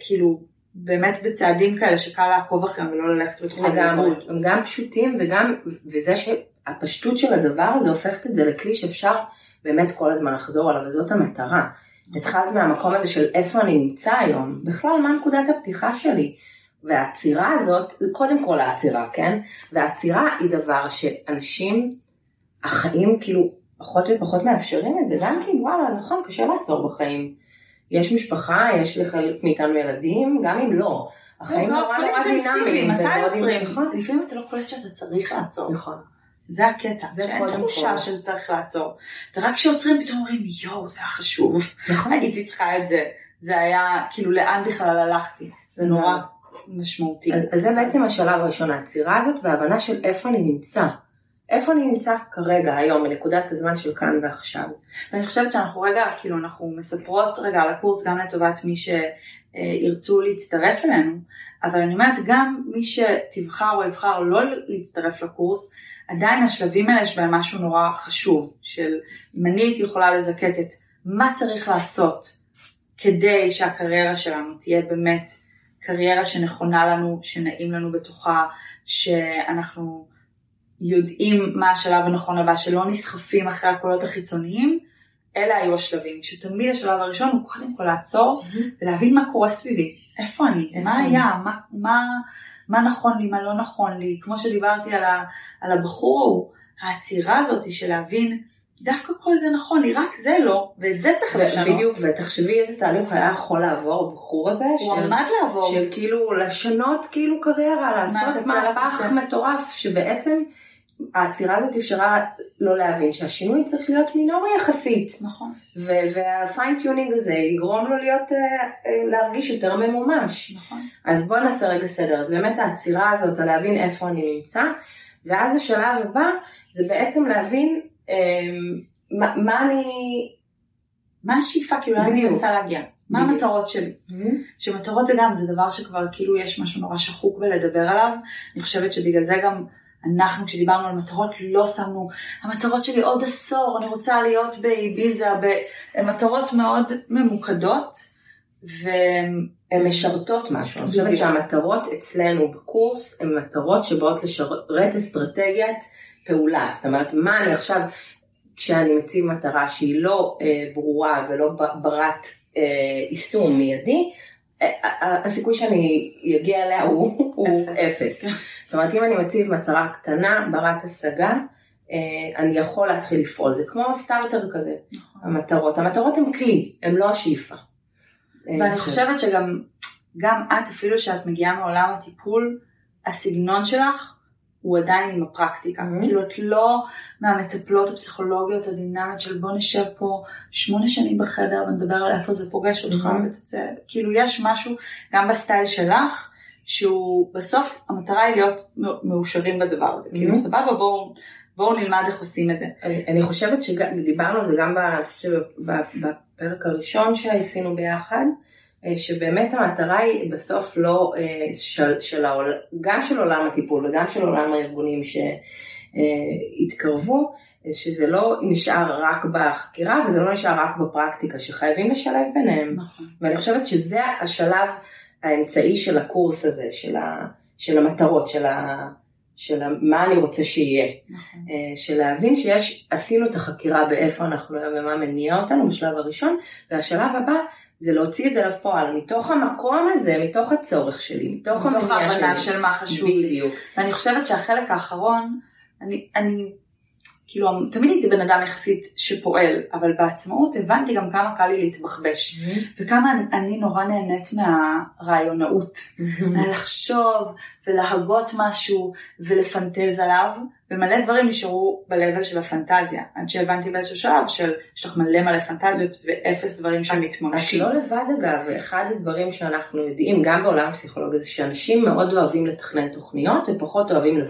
[0.00, 0.40] כאילו,
[0.74, 4.24] באמת בצעדים כאלה שקל לעקוב אחריהם ולא ללכת לגמרי, לאיבוד.
[4.28, 5.54] הם גם פשוטים וגם,
[5.86, 9.14] וזה שהפשטות של הדבר הזה הופכת את זה לכלי שאפשר
[9.64, 11.68] באמת כל הזמן לחזור עליו, וזאת המטרה.
[12.16, 16.36] התחלת מהמקום הזה של איפה אני נמצא היום, בכלל מה נקודת הפתיחה שלי.
[16.84, 19.40] והעצירה הזאת, קודם כל העצירה, כן?
[19.72, 21.90] והעצירה היא דבר שאנשים,
[22.64, 27.34] החיים כאילו פחות ופחות מאפשרים את זה, גם כי וואלה, נכון, קשה לעצור בחיים.
[27.90, 31.08] יש משפחה, יש לחלק מאיתנו ילדים, גם אם לא.
[31.40, 32.90] החיים לא, נורא נורא דינמיים.
[32.90, 33.62] מתי עוצרים?
[33.62, 33.90] נכון.
[33.94, 35.72] לפעמים אתה לא קולט שאתה צריך לעצור.
[35.72, 35.94] נכון.
[36.48, 37.98] זה הקטע, זה שאין תחושה כל.
[37.98, 38.96] שצריך לעצור.
[39.36, 42.12] ורק כשעוצרים פתאום אומרים יואו זה היה חשוב, נכון.
[42.12, 43.04] הייתי צריכה את זה,
[43.38, 46.18] זה היה כאילו לאן בכלל הלכתי, זה נורא
[46.68, 47.34] משמעותי.
[47.34, 50.88] אז אז זה בעצם השלב הראשון, העצירה הזאת וההבנה של איפה אני נמצא.
[51.50, 54.68] איפה אני נמצא כרגע, היום, בנקודת הזמן של כאן ועכשיו.
[55.12, 60.84] ואני חושבת שאנחנו רגע, כאילו אנחנו מספרות רגע על הקורס גם לטובת מי שירצו להצטרף
[60.84, 61.12] אלינו,
[61.64, 65.72] אבל אני אומרת גם מי שתבחר או יבחר לא להצטרף לקורס,
[66.08, 68.94] עדיין השלבים האלה יש בהם משהו נורא חשוב, של
[69.38, 70.72] אם אני הייתי יכולה לזקק את
[71.04, 72.24] מה צריך לעשות
[72.98, 75.30] כדי שהקריירה שלנו תהיה באמת
[75.82, 78.46] קריירה שנכונה לנו, שנעים לנו בתוכה,
[78.86, 80.06] שאנחנו
[80.80, 84.78] יודעים מה השלב הנכון הבא, שלא נסחפים אחרי הקולות החיצוניים,
[85.36, 88.44] אלה היו השלבים, שתמיד השלב הראשון הוא קודם כל לעצור
[88.82, 91.08] ולהבין מה קורה סביבי, איפה אני, איפה מה אני?
[91.08, 92.06] היה, מה, מה,
[92.68, 95.24] מה נכון לי, מה לא נכון לי, כמו שדיברתי על, ה,
[95.60, 98.42] על הבחור ההוא, העצירה הזאת של להבין,
[98.82, 101.68] דווקא כל זה נכון לי, רק זה לא, ואת זה צריך לשנות.
[101.74, 105.72] בדיוק, ותחשבי איזה תהליך היה יכול לעבור הבחור הזה, הוא של- עמד לעבור.
[105.72, 109.14] של כאילו לשנות כאילו קריירה, לעשות מהפך לקצה.
[109.14, 110.42] מטורף, שבעצם
[111.14, 112.24] העצירה הזאת אפשרה
[112.60, 115.52] לא להבין שהשינוי צריך להיות מינורי יחסית, נכון,
[116.10, 118.36] וה fine tuning הזה יגרום לו להיות, אה,
[118.86, 120.52] אה, להרגיש יותר ממומש.
[120.56, 120.78] נכון.
[121.04, 124.62] אז בוא נעשה רגע סדר, אז באמת העצירה הזאת, להבין איפה אני נמצא,
[125.26, 126.30] ואז השלב הבא
[126.70, 127.80] זה בעצם להבין
[129.10, 129.84] מה, מה אני...
[131.24, 132.24] מה השאיפה, כאילו, לאן אני.
[132.24, 132.80] מנסה להגיע?
[133.10, 133.20] מה.
[133.20, 133.92] המטרות שלי?
[134.58, 138.16] שמטרות זה גם, זה דבר שכבר כאילו יש משהו נורא שחוק בלדבר עליו.
[138.54, 139.64] אני חושבת שבגלל זה גם
[140.14, 142.08] אנחנו כשדיברנו על מטרות לא שמנו,
[142.42, 145.26] המטרות שלי עוד עשור, אני רוצה להיות באביזה,
[145.94, 148.12] במטרות מאוד ממוקדות.
[148.64, 148.88] ו...
[149.72, 150.82] הן משרתות משהו.
[150.82, 151.16] אני חושבת.
[151.16, 155.78] שהמטרות אצלנו בקורס הן מטרות שבאות לשרת אסטרטגיית
[156.26, 156.70] פעולה.
[156.74, 157.80] זאת אומרת, מה אני עכשיו,
[158.56, 161.50] כשאני מציב מטרה שהיא לא אה, ברורה ולא
[161.82, 162.62] ברת אה,
[163.10, 164.12] יישום מיידי,
[164.62, 168.24] אה, אה, הסיכוי שאני אגיע אליה הוא, הוא אפס.
[168.24, 171.32] זאת אומרת, אם אני מציב מטרה קטנה, ברת השגה,
[171.92, 171.98] אה,
[172.36, 173.54] אני יכול להתחיל לפעול.
[173.54, 175.22] זה כמו סטארטר כזה, נכון.
[175.24, 175.78] המטרות.
[175.78, 177.54] המטרות הן כלי, הן לא השאיפה.
[178.48, 179.62] אה, ואני חושבת שגם
[180.16, 182.58] גם את, אפילו שאת מגיעה מעולם הטיפול,
[183.06, 184.16] הסגנון שלך
[184.62, 185.82] הוא עדיין עם הפרקטיקה.
[185.82, 186.02] Mhm.
[186.02, 186.82] כאילו את לא
[187.20, 192.84] מהמטפלות הפסיכולוגיות הדינמיות של בוא נשב פה שמונה שנים בחדר ונדבר על איפה זה פוגש
[192.84, 193.26] אותך Mhm.
[193.26, 193.58] ותצא.
[193.88, 194.76] כאילו יש משהו
[195.14, 196.30] גם בסטייל שלך,
[196.64, 198.70] שהוא בסוף המטרה היא להיות
[199.02, 200.10] מאושרים בדבר הזה.
[200.10, 200.36] כאילו Mhm.
[200.36, 201.14] סבבה בואו
[201.56, 202.66] בואו נלמד איך עושים את זה.
[202.82, 204.74] אני, אני חושבת שדיברנו על זה גם
[205.58, 208.24] בפרק הראשון שעשינו ביחד,
[208.96, 214.22] שבאמת המטרה היא בסוף לא אה, של, של העול, גם של עולם הטיפול וגם של
[214.22, 215.00] עולם הארגונים
[216.64, 217.34] שהתקרבו,
[217.70, 222.76] שזה לא נשאר רק בחקירה וזה לא נשאר רק בפרקטיקה, שחייבים לשלב ביניהם.
[222.76, 223.06] נכון.
[223.20, 224.68] ואני חושבת שזה השלב
[225.22, 227.26] האמצעי של הקורס הזה, של, ה,
[227.58, 228.88] של המטרות, של, ה,
[229.36, 230.92] של ה, מה אני רוצה שיהיה.
[231.10, 231.40] נכון.
[231.50, 236.38] אה, של להבין שיש, עשינו את החקירה באיפה אנחנו היום ומה מניע אותנו בשלב הראשון,
[236.70, 237.36] והשלב הבא
[237.82, 242.24] זה להוציא את זה לפועל, מתוך המקום הזה, מתוך הצורך שלי, מתוך מתוך המניע שלי.
[242.24, 243.08] ההבנה של מה חשוב.
[243.08, 243.54] בדיוק.
[243.76, 245.40] ואני חושבת שהחלק האחרון,
[245.80, 246.52] אני, אני
[247.32, 252.40] כאילו תמיד הייתי בן אדם יחסית שפועל, אבל בעצמאות הבנתי גם כמה קל לי להתבחבש,
[252.80, 255.78] וכמה אני נורא נהנית מהרעיונאות,
[256.20, 257.34] מלחשוב
[257.66, 260.36] ולהגות משהו ולפנטז עליו,
[260.72, 265.40] ומלא דברים נשארו ב-level של הפנטזיה, עד שהבנתי באיזשהו שלב של יש לך מלא מלא
[265.40, 267.62] פנטזיות ואפס דברים שמתממשים.
[267.62, 272.46] את לא לבד אגב, אחד הדברים שאנחנו יודעים גם בעולם הפסיכולוגיה זה שאנשים מאוד אוהבים
[272.46, 274.28] לתכנן תוכניות ופחות אוהבים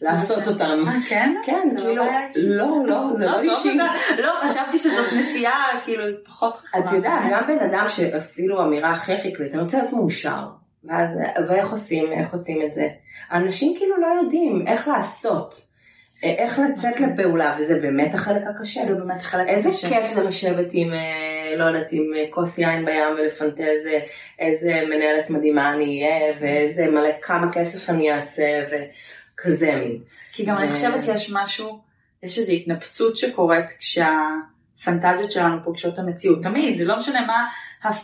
[0.00, 0.84] לעשות אותם.
[0.88, 1.34] אה כן?
[1.44, 2.04] כן, זה כאילו,
[2.36, 3.78] לא לא, לא, זה לא אישי.
[4.18, 5.54] לא, חשבתי שזאת נטייה
[5.84, 6.84] כאילו פחות חכמה.
[6.84, 10.44] את יודעת, גם בן אדם שאפילו אמירה הכי חיכלית, אני רוצה להיות מאושר.
[10.84, 12.88] ואז, ואיך עושים, איך עושים את זה?
[13.32, 15.73] אנשים כאילו לא יודעים איך לעשות.
[16.24, 18.84] איך לצאת לפעולה, וזה באמת החלק הקשה.
[18.86, 19.88] זה באמת החלק איזה הקשה.
[19.88, 24.00] כיף זה לשבת עם, אה, לא יודעת, עם אה, כוס יין בים ולפנטז אה,
[24.38, 29.98] איזה מנהלת מדהימה אני אהיה, ואיזה מלא, כמה כסף אני אעשה, וכזה מין.
[30.32, 31.78] כי גם אני חושבת שיש משהו,
[32.22, 36.42] יש איזו התנפצות שקורית כשהפנטזיות שלנו פוגשות המציאות.
[36.42, 37.46] תמיד, לא משנה מה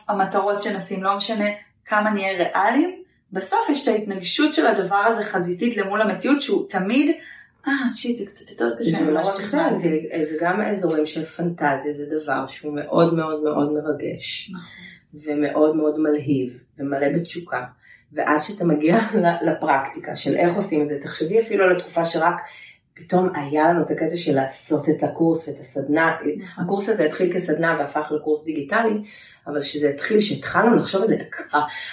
[0.09, 1.47] המטרות שנשים, לא משנה
[1.85, 3.03] כמה נהיה ריאליים,
[3.33, 7.17] בסוף יש את ההתנגשות של הדבר הזה חזיתית למול המציאות שהוא תמיד,
[7.67, 9.79] אה שיט זה קצת יותר קשה זה לא ממה שתכננתי.
[9.79, 14.53] זה, זה גם אזורים של פנטזיה, זה דבר שהוא מאוד מאוד מאוד מרגש,
[15.15, 17.65] ומאוד מאוד מלהיב, ומלא בתשוקה.
[18.13, 18.99] ואז שאתה מגיע
[19.47, 22.37] לפרקטיקה של איך עושים את זה, תחשבי אפילו על התקופה שרק
[22.95, 26.17] פתאום היה לנו את הקטע של לעשות את הקורס ואת הסדנה,
[26.57, 29.03] הקורס הזה התחיל כסדנה והפך לקורס דיגיטלי,
[29.47, 31.17] אבל שזה התחיל, שהתחלנו לחשוב על זה,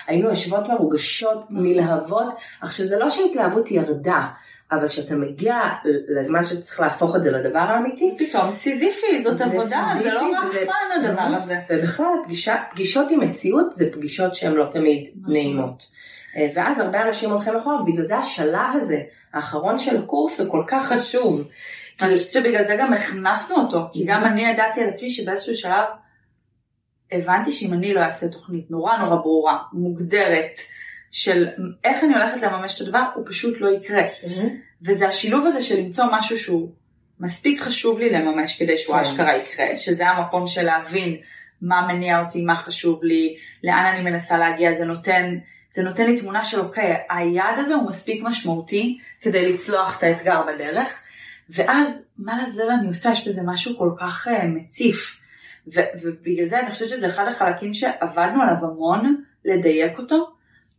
[0.07, 2.27] היינו יושבות מרוגשות, נלהבות,
[2.61, 4.27] עכשיו זה לא שההתלהבות ירדה,
[4.71, 5.59] אבל כשאתה מגיע
[6.19, 10.31] לזמן שאתה צריך להפוך את זה לדבר האמיתי, פתאום סיזיפי, זאת זה עבודה, זה לא
[10.43, 11.59] רחפן הדבר הזה.
[11.69, 12.13] ובכלל
[12.71, 15.33] פגישות עם מציאות זה פגישות שהן לא תמיד נכון.
[15.33, 15.83] נעימות.
[16.37, 19.01] אה, ואז הרבה אנשים הולכים אחורה, ובגלל זה השלב הזה,
[19.33, 21.47] האחרון של הקורס הוא כל כך חשוב.
[22.01, 25.85] אני חושבת שבגלל זה גם הכנסנו אותו, כי גם אני ידעתי על עצמי שבאיזשהו שלב
[27.11, 30.59] הבנתי שאם אני לא אעשה תוכנית נורא נורא ברורה, מוגדרת,
[31.11, 31.47] של
[31.83, 34.03] איך אני הולכת לממש את הדבר, הוא פשוט לא יקרה.
[34.81, 36.71] וזה השילוב הזה של למצוא משהו שהוא
[37.19, 39.01] מספיק חשוב לי לממש כדי שהוא כן.
[39.01, 41.17] אשכרה יקרה, שזה המקום של להבין
[41.61, 45.37] מה מניע אותי, מה חשוב לי, לאן אני מנסה להגיע, זה נותן,
[45.71, 50.41] זה נותן לי תמונה של אוקיי, היעד הזה הוא מספיק משמעותי כדי לצלוח את האתגר
[50.43, 51.01] בדרך,
[51.49, 55.19] ואז מה לזה אני עושה, יש בזה משהו כל כך uh, מציף.
[55.75, 60.31] ו- ובגלל זה אני חושבת שזה אחד החלקים שעבדנו עליו המון לדייק אותו,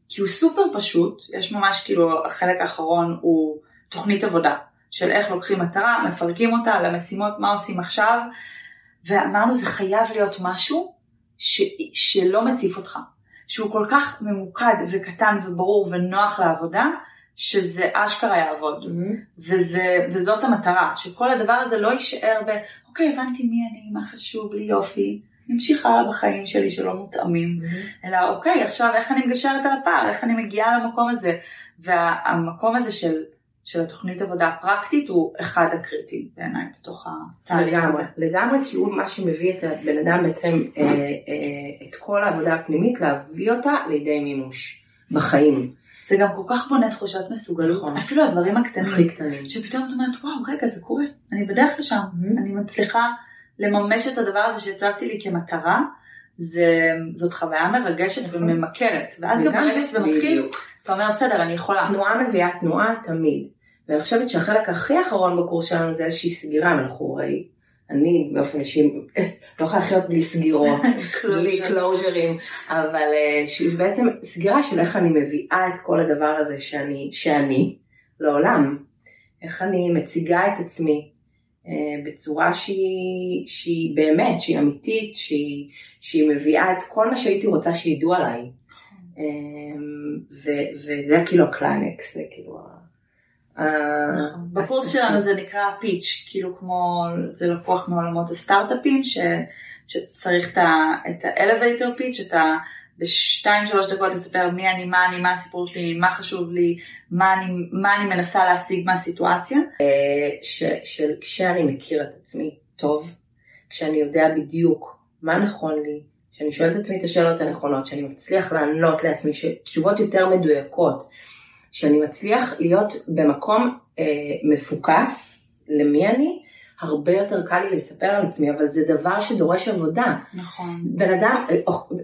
[0.09, 3.57] כי הוא סופר פשוט, יש ממש כאילו החלק האחרון הוא
[3.89, 4.57] תוכנית עבודה
[4.91, 8.21] של איך לוקחים מטרה, מפרקים אותה למשימות, מה עושים עכשיו,
[9.05, 10.95] ואמרנו זה חייב להיות משהו
[11.39, 12.99] ש- שלא מציף אותך,
[13.47, 16.87] שהוא כל כך ממוקד וקטן וברור ונוח לעבודה,
[17.37, 18.85] שזה אשכרה יעבוד.
[19.39, 22.51] וזה, וזאת המטרה, שכל הדבר הזה לא יישאר ב,
[22.89, 27.61] אוקיי, הבנתי מי אני, מה חשוב לי, יופי, נמשיך הלאה בחיים שלי שלא מותאמים,
[28.05, 31.37] אלא אוקיי, עכשיו איך אני מגשרת על הפער, איך אני מגיעה למקום הזה,
[31.79, 33.23] והמקום הזה של,
[33.65, 37.07] של התוכנית עבודה הפרקטית הוא אחד הקריטיים בעיניי בתוך
[37.45, 38.03] התהליך לגמרי, הזה.
[38.17, 43.01] לגמרי, כי הוא מה שמביא את הבן אדם בעצם, אה, אה, את כל העבודה הפנימית,
[43.01, 45.73] להביא אותה לידי מימוש בחיים.
[46.07, 47.97] זה גם כל כך בונה תחושת מסוגלות, נכון.
[47.97, 49.49] אפילו הדברים הקטנים, הכי קטנים.
[49.49, 52.41] שפתאום את אומרת, וואו, רגע, זה קורה, אני בדרך לשם, Mhm.
[52.41, 53.11] אני מצליחה
[53.59, 55.83] לממש את הדבר הזה שהצבתי לי כמטרה,
[56.39, 58.43] זה, זאת חוויה מרגשת נכון.
[58.43, 60.49] וממכרת, ואז גם ברגע שזה מתחיל.
[60.83, 61.89] אתה אומר, בסדר, אני יכולה.
[61.89, 63.49] תנועה מביאה תנועה תמיד.
[63.89, 67.47] ואני חושבת שהחלק הכי אחרון בקורס שלנו זה איזושהי סגירה, אנחנו הרי,
[67.91, 68.91] אני באופן אישי
[69.61, 70.83] לא יכולה לחיות בלי סגירות,
[71.25, 73.45] בלי קלוז'רים, אבל אה,
[73.77, 77.77] בעצם סגירה של איך אני מביאה את כל הדבר הזה שאני, שאני
[78.21, 78.79] לעולם.
[79.43, 81.11] איך אני מציגה את עצמי
[82.05, 85.69] בצורה שהיא, שהיא באמת, שהיא אמיתית, שהיא,
[86.01, 88.51] שהיא מביאה את כל מה שהייתי רוצה שידעו עליי.
[89.19, 89.25] אה,
[90.45, 92.59] ו- וזה כאילו הקליימקס, זה כאילו...
[92.59, 99.19] ה- ה- בקורס שלנו זה נקרא pitch, כאילו כמו, זה לקוח מעולמות הסטארט-אפים, ש,
[99.87, 102.57] שצריך את ה- את ה-elevator pitch, אתה
[102.99, 106.79] בשתיים שלוש דקות לספר מי אני, מה אני, מה הסיפור שלי, מה חשוב לי,
[107.11, 109.59] מה אני, מה אני מנסה להשיג מהסיטואציה.
[110.85, 113.15] של כשאני מכיר את עצמי טוב,
[113.71, 116.01] כשאני יודע בדיוק מה נכון לי,
[116.33, 119.33] כשאני שואל את עצמי את השאלות הנכונות, שאני מצליח לענות לעצמי
[119.65, 121.09] תשובות יותר מדויקות,
[121.73, 124.05] שאני מצליח להיות במקום אה,
[124.45, 126.43] מפוקס למי אני,
[126.81, 130.17] הרבה יותר קל לי לספר על עצמי, אבל זה דבר שדורש עבודה.
[130.35, 130.81] נכון.
[130.85, 131.45] בן אדם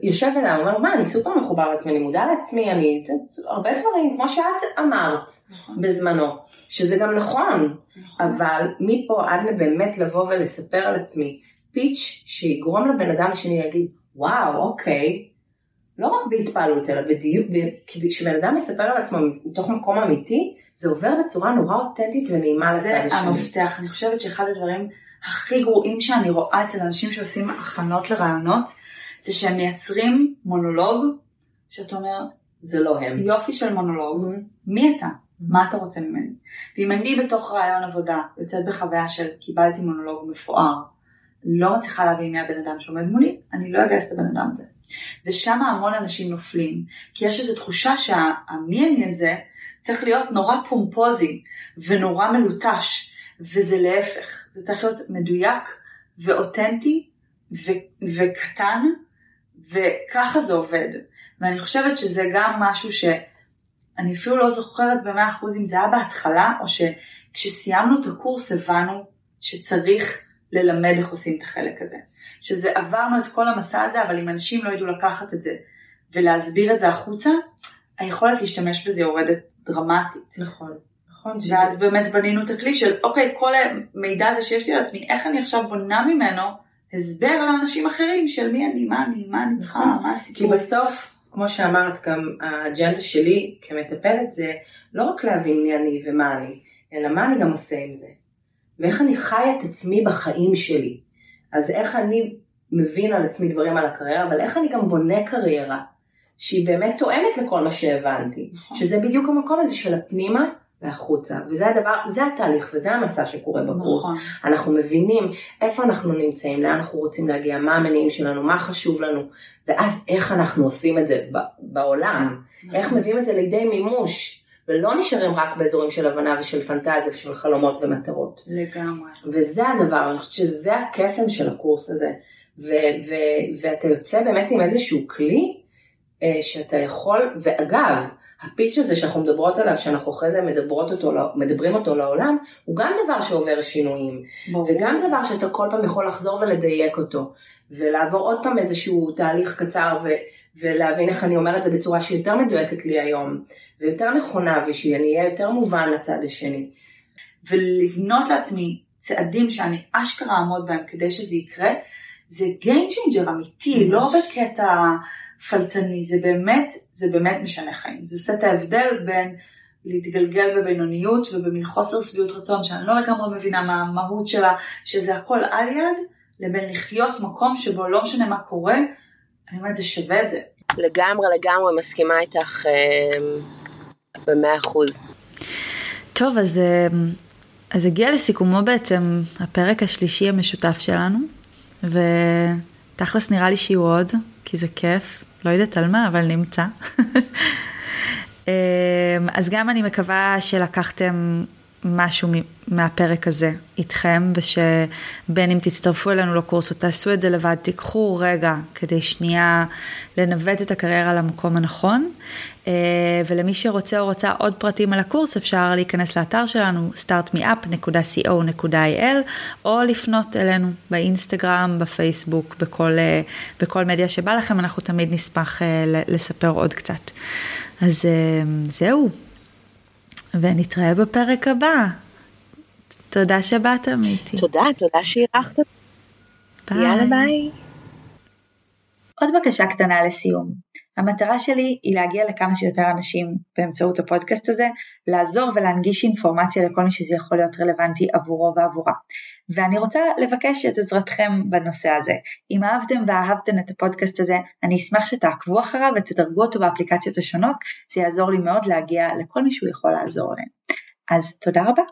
[0.02, 3.04] יושב אדם, אומר, מה, אני סופר מחובר לעצמי, אני מודע לעצמי, אני,
[3.46, 5.80] הרבה דברים, כמו שאת אמרת נכון.
[5.80, 6.26] בזמנו,
[6.68, 11.40] שזה גם נכון, נכון, אבל מפה עד לבאמת לבוא ולספר על עצמי,
[11.72, 15.28] פיץ' שיגרום לבן אדם השני להגיד, וואו, אוקיי,
[15.98, 17.46] לא רק בהתפעלות, אלא בדיוק,
[17.86, 22.74] כי כשבן אדם מספר על עצמו מתוך מקום אמיתי, זה עובר בצורה נורא אותנטית ונעימה
[22.74, 23.10] לצד השני.
[23.10, 24.88] זה המפתח, אני חושבת שאחד הדברים
[25.24, 28.64] הכי גרועים שאני רואה אצל אנשים שעושים הכנות לרעיונות,
[29.20, 31.04] זה שהם מייצרים מונולוג,
[31.68, 32.24] שאתה אומר,
[32.62, 33.18] זה לא הם.
[33.18, 34.40] יופי של מונולוג, mm-hmm.
[34.66, 35.06] מי אתה?
[35.06, 35.44] Mm-hmm.
[35.48, 36.30] מה אתה רוצה ממני?
[36.78, 40.74] ואם אני בתוך רעיון עבודה יוצאת בחוויה של קיבלתי מונולוג מפואר,
[41.44, 44.64] לא מצליחה להבין מי הבן אדם שעומד מולי, אני לא אגייס את הבן אדם הזה.
[45.26, 49.34] ושם המון אנשים נופלים, כי יש איזו תחושה שהמי אני הזה
[49.80, 51.42] צריך להיות נורא פומפוזי
[51.78, 55.62] ונורא מלוטש, וזה להפך, זה צריך להיות מדויק
[56.18, 57.08] ואותנטי
[57.52, 58.82] ו- וקטן,
[59.68, 60.88] וככה זה עובד.
[61.40, 66.52] ואני חושבת שזה גם משהו שאני אפילו לא זוכרת במאה אחוז אם זה היה בהתחלה,
[66.60, 69.06] או שכשסיימנו את הקורס הבנו
[69.40, 71.96] שצריך ללמד איך עושים את החלק הזה.
[72.44, 75.56] שזה עברנו את כל המסע הזה, אבל אם אנשים לא ידעו לקחת את זה
[76.12, 77.30] ולהסביר את זה החוצה,
[77.98, 80.34] היכולת להשתמש בזה יורדת דרמטית.
[80.38, 80.72] נכון.
[81.10, 81.38] נכון.
[81.48, 81.80] ואז שזה...
[81.80, 85.40] באמת בנינו את הכלי של אוקיי, כל המידע הזה שיש לי על עצמי, איך אני
[85.40, 86.42] עכשיו בונה ממנו
[86.92, 90.02] הסבר לאנשים אחרים של מי אני, מה אני, מה אני צריכה, נכון.
[90.02, 90.46] מה הסיפור.
[90.46, 94.52] כי בסוף, כמו שאמרת, גם האג'נדה שלי כמטפלת זה
[94.94, 96.60] לא רק להבין מי אני ומה אני,
[96.92, 98.08] אלא מה אני גם עושה עם זה.
[98.78, 101.03] ואיך אני חי את עצמי בחיים שלי.
[101.54, 102.34] אז איך אני
[102.72, 105.80] מבין על עצמי דברים על הקריירה, אבל איך אני גם בונה קריירה
[106.38, 108.50] שהיא באמת תואמת לכל מה שהבנתי.
[108.54, 108.76] נכון.
[108.76, 110.44] שזה בדיוק המקום הזה של הפנימה
[110.82, 111.38] והחוצה.
[111.50, 114.04] וזה הדבר, זה התהליך וזה המסע שקורה בקורס.
[114.04, 114.16] נכון.
[114.44, 119.22] אנחנו מבינים איפה אנחנו נמצאים, לאן אנחנו רוצים להגיע, מה המניעים שלנו, מה חשוב לנו,
[119.68, 121.20] ואז איך אנחנו עושים את זה
[121.58, 122.42] בעולם.
[122.64, 122.76] נכון.
[122.76, 124.43] איך מביאים את זה לידי מימוש.
[124.68, 128.44] ולא נשארים רק באזורים של הבנה ושל פנטזיה ושל חלומות ומטרות.
[128.46, 129.10] לגמרי.
[129.32, 132.12] וזה הדבר, אני חושבת שזה הקסם של הקורס הזה.
[132.58, 132.66] ו-
[133.08, 135.60] ו- ואתה יוצא באמת עם איזשהו כלי
[136.22, 138.04] אה, שאתה יכול, ואגב,
[138.42, 142.92] הפיץ' הזה שאנחנו מדברות עליו, שאנחנו אחרי זה מדברות אותו, מדברים אותו לעולם, הוא גם
[143.04, 144.22] דבר שעובר שינויים.
[144.52, 144.66] ברור.
[144.68, 147.32] וגם דבר שאתה כל פעם יכול לחזור ולדייק אותו.
[147.70, 150.08] ולעבור עוד פעם איזשהו תהליך קצר ו-
[150.60, 153.44] ולהבין איך אני אומרת את זה בצורה שיותר מדויקת לי היום.
[153.84, 156.70] ויותר נכונה ושאני אהיה יותר מובן לצד השני.
[157.50, 161.70] ולבנות לעצמי צעדים שאני אשכרה אעמוד בהם כדי שזה יקרה,
[162.28, 164.90] זה Game Changer אמיתי, לא בקטע
[165.50, 168.06] פלצני, זה באמת, זה באמת משנה חיים.
[168.06, 169.36] זה עושה את ההבדל בין
[169.84, 175.40] להתגלגל בבינוניות ובמין חוסר שביעות רצון שאני לא לגמרי מבינה מה המהות שלה, שזה הכל
[175.50, 175.96] על יד,
[176.40, 178.76] לבין לחיות מקום שבו לא משנה מה קורה,
[179.50, 180.40] אני אומרת זה שווה את זה.
[180.76, 182.66] לגמרי לגמרי מסכימה איתך.
[184.16, 185.00] אה, במאה אחוז.
[186.12, 186.86] טוב, אז, אה,
[187.70, 191.18] אז הגיע לסיכומו בעצם הפרק השלישי המשותף שלנו,
[191.82, 194.12] ותכלס נראה לי שיהיו עוד,
[194.44, 196.64] כי זה כיף, לא יודעת על מה, אבל נמצא.
[198.48, 201.44] אה, אז גם אני מקווה שלקחתם
[201.84, 202.28] משהו
[202.68, 208.56] מהפרק הזה איתכם, ושבין אם תצטרפו אלינו לקורס או תעשו את זה לבד, תיקחו רגע
[208.74, 209.64] כדי שנייה
[210.16, 212.10] לנווט את הקריירה למקום הנכון.
[212.68, 212.72] אה,
[213.26, 219.16] ולמי שרוצה או רוצה עוד פרטים על הקורס, אפשר להיכנס לאתר שלנו, startmeup.co.il,
[219.64, 223.22] או לפנות אלינו באינסטגרם, בפייסבוק, בכל, אה,
[223.60, 227.10] בכל מדיה שבא לכם, אנחנו תמיד נשמח אה, לספר עוד קצת.
[227.80, 228.04] אז
[228.68, 229.10] זהו.
[230.40, 231.86] ונתראה בפרק הבא.
[233.10, 234.36] תודה שבאתם איתי.
[234.36, 235.58] תודה, תודה שאירחת.
[236.70, 236.82] ביי.
[236.82, 237.50] יאללה ביי.
[239.20, 240.52] עוד בקשה קטנה לסיום.
[240.96, 243.26] המטרה שלי היא להגיע לכמה שיותר אנשים
[243.58, 244.68] באמצעות הפודקאסט הזה,
[245.06, 248.92] לעזור ולהנגיש אינפורמציה לכל מי שזה יכול להיות רלוונטי עבורו ועבורה.
[249.54, 252.14] ואני רוצה לבקש את עזרתכם בנושא הזה.
[252.50, 257.56] אם אהבתם ואהבתם את הפודקאסט הזה, אני אשמח שתעקבו אחריו ותדרגו אותו באפליקציות השונות,
[257.94, 260.48] זה יעזור לי מאוד להגיע לכל מי שהוא יכול לעזור להם.
[261.18, 261.82] אז תודה רבה.